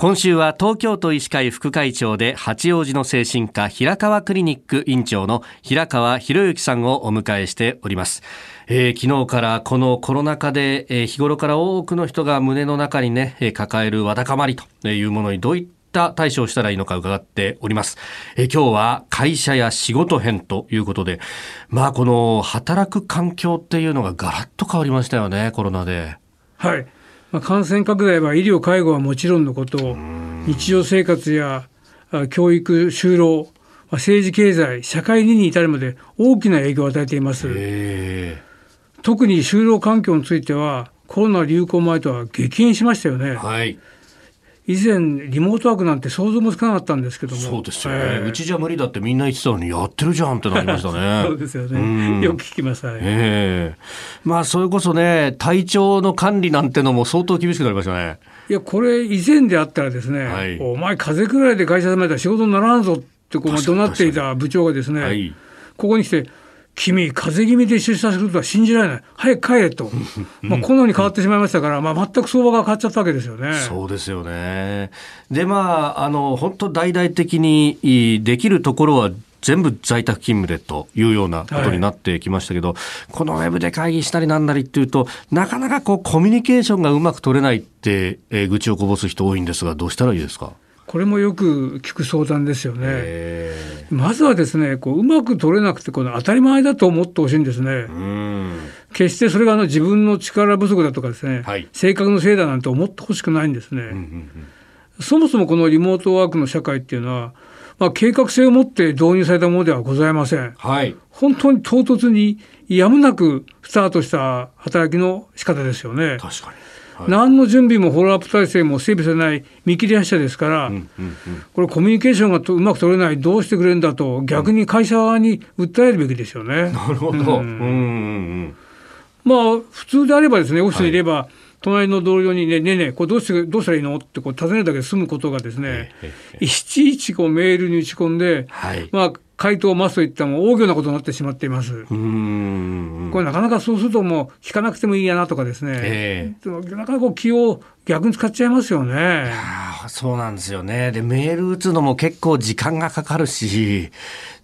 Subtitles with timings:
[0.00, 8.22] 今週は東京都医師会副会長で八王子の精神科平川クリニック院長の平川博之さんをお迎えしております。
[8.66, 17.98] えー、昨日からこのコロナ禍で、えー、日頃から多くの人が胸の中にね、え、抱えるわだかまりというものにどういった対処をしたらいいのか伺っております。
[18.38, 21.20] え今日は会社や仕事編ということで、
[21.68, 26.16] まあこの働く環境っていうのがガラッと変わりましたよね、コロナで。
[26.56, 26.86] はい。
[27.32, 29.96] まあ、感染拡大は医療介護はもちろんのこと
[30.46, 31.68] 日常生活や
[32.30, 33.48] 教育就労
[33.92, 37.48] 政治経済社会に至るまで大きな影響を与えています。
[39.02, 43.78] 特に就労環境についてはコロナ流行前とは激変しましたよね、はい、
[44.70, 47.42] 以前リモートワークなんて想像もつかなかったんですけども。
[47.42, 51.24] そうですよね、えー、うちじゃ無理だってみんな言ってたのにやってるじゃんってなりましたね。
[51.26, 52.24] そうですよね。
[52.24, 58.18] よく聞きます、はい、えー、まあそれこそね体調の管理なんてのも相当厳しくなりましたね。
[58.48, 65.34] いやこれ以前であったらですね、はい、お前風邪くらいで会社でめたら仕事にならんぞってこう怒鳴っていた部長がですね、はい、
[65.76, 66.26] ここに来て
[66.74, 69.90] 君、風邪気味で出社するとは信じられない、早く帰れと、
[70.40, 73.54] まあ、このように変わってしまいましたから、まあ、全く相場が変わっちゃったわけですよね。
[73.68, 74.90] そうですよね
[75.30, 79.10] で、まあ、あの本当、大々的にできるところは
[79.42, 82.76] 全部在宅勤務でというようなことになってきましたけど、はい、
[83.10, 90.52] このウェブで会議したりなんなりっていうと、なかなかこうコミュニケーションがうまく取れないって、えー、愚痴をこぼす人多いんですが、どうしたらいいですか？
[90.90, 93.52] これもよく聞く相談ですよね。
[93.90, 97.86] まずはですね、こううまく取れなくてこの当たり前だと思ってほしいんですね。
[98.92, 103.82] 決してそれがあの自分の力不足だとかですね、はい、性格のせいだなんて思ってほしくないんですね。
[105.00, 107.34] そもそもこのリモートワークの社会っていうのは、
[107.78, 110.54] まあ、計画性を持って導入されたものではございません。
[110.58, 116.16] はい、本当に唐突にやむなくスタートした働きの仕方ですよね。
[116.20, 116.56] 確かに
[117.08, 120.72] 何の準備もフォローアップ体制も整備されない見切り発車ですから、
[121.54, 126.70] これ、コミュニケーションがうまく取れない、どうしてくれるんだと、逆に会社側に訴えるべきですよね。
[126.72, 128.54] なるほど、うん。
[129.24, 129.38] まあ、
[129.70, 131.50] 普通であればですね、オフィスにいれば、はい。
[131.62, 135.92] 隣の同僚にね、ねえねえ、これどうしてどうしたらいいのってこう尋ねるだけで済むことがですね、
[136.40, 141.86] いちいちこうメールに打ち込んで、はい、まあ、回答を待つといったも大行なことになってしまっています。
[141.86, 149.32] これなかなかそうするともう聞かなくてもいいやなとかですね、えー、なかなかこう気を逆に使っちゃいますよね。
[149.88, 150.92] そうなんですよね。
[150.92, 153.90] で、メール打つのも結構時間がかかるし、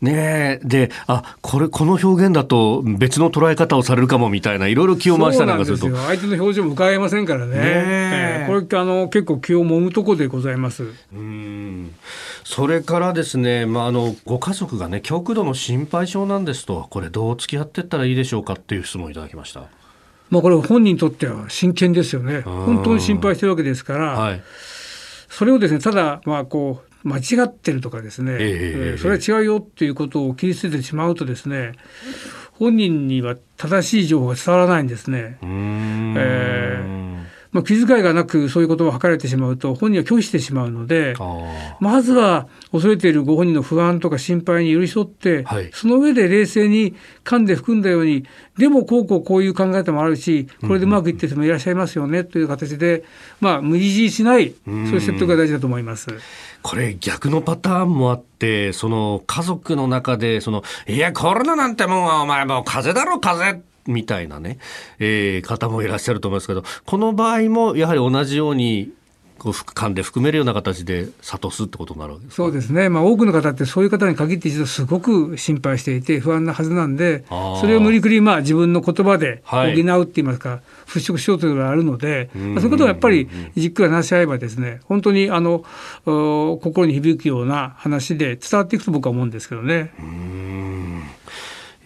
[0.01, 5.95] ねで、あ、これ、この表現だと別の捉え方をされるかもみたいな、いろいろ気を回したりなんかすると。
[5.95, 7.55] 相手の表情も伺えませんからね。
[7.55, 10.85] ねえー、これ、あの、結構気を揉むとこでございます。
[11.13, 11.95] うん。
[12.47, 19.65] それからですね、まあ、あの、ご家族がね、極度の心配性なんですと、これどう付き合っていったらいいでしょうかっていう質問をいただきました。
[20.31, 22.43] まあ、これ本人にとっては真剣ですよね。
[22.43, 24.43] 本当に心配してるわけですから、はい、
[25.29, 31.73] それをですね、ただ、まあ、こう、間違ってるとかですね、えー、それは違うよっていうことを切り捨ててしまうとですね、
[32.53, 35.39] 本人には正しい情報が伝わらないんですね。
[35.43, 36.96] えー
[37.57, 41.15] まあ、気遣いがなくそういうことを図られてしまうと本人は拒否してしまうので
[41.81, 46.95] まずは恐れているご本人の不安とか心配に寄り添って、はい、その上で冷静に
[47.25, 48.27] 噛んで含んだように
[48.59, 53.05] でもこうこうこういう考え方もあるしこれでうまくいってる人もいらっしゃいますよねという形で、
[53.41, 56.09] まあ、無理強いしないそういう説得が大事だと思います。
[56.63, 64.59] これ逆のパターンもあって、その家族の中で、その、いや、コロナなんてもう、お前もう風邪だろ、風邪みたいなね、
[64.99, 68.93] えー、方もいらっしゃると思いますけど、この場合もやはり同じように
[69.39, 79.73] こう噛んで含めるような形で諭すってことになるわけですそうですね、まあ、多くの方ってそういう方に限って一度すごく心配していて不安なはずなんでそれを無理くりまあ自分の言葉で補うっ
[80.07, 85.65] て言いますか、はい、払拭しようというのがあるので、まあ、そういうことはやっぱりじっくり話し合えばですね本当にあの
[86.05, 89.93] 心に響くような話で伝わっていくと僕は思うんですけどね。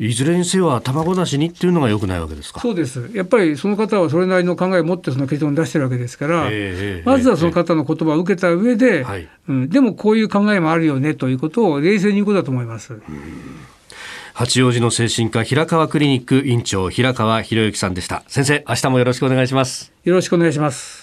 [0.02, 2.60] いずれにせよ卵なしにっていうのがよくないわけですか。
[2.60, 3.10] そうです。
[3.12, 12.98] やっぱりその方はそれなりの考えを持ってその結論を出してるわけですから、えー、まずはその方の言葉を受けた上で、えーうん、でもこういう考えもあるよねということを冷静に言うことだと思います。
[14.32, 18.22] 八王子の精神科平川クリニック院長平川博之さんでした。
[18.26, 19.92] 先生明日もよろしくお願いします。
[20.04, 20.99] よろしくお願いします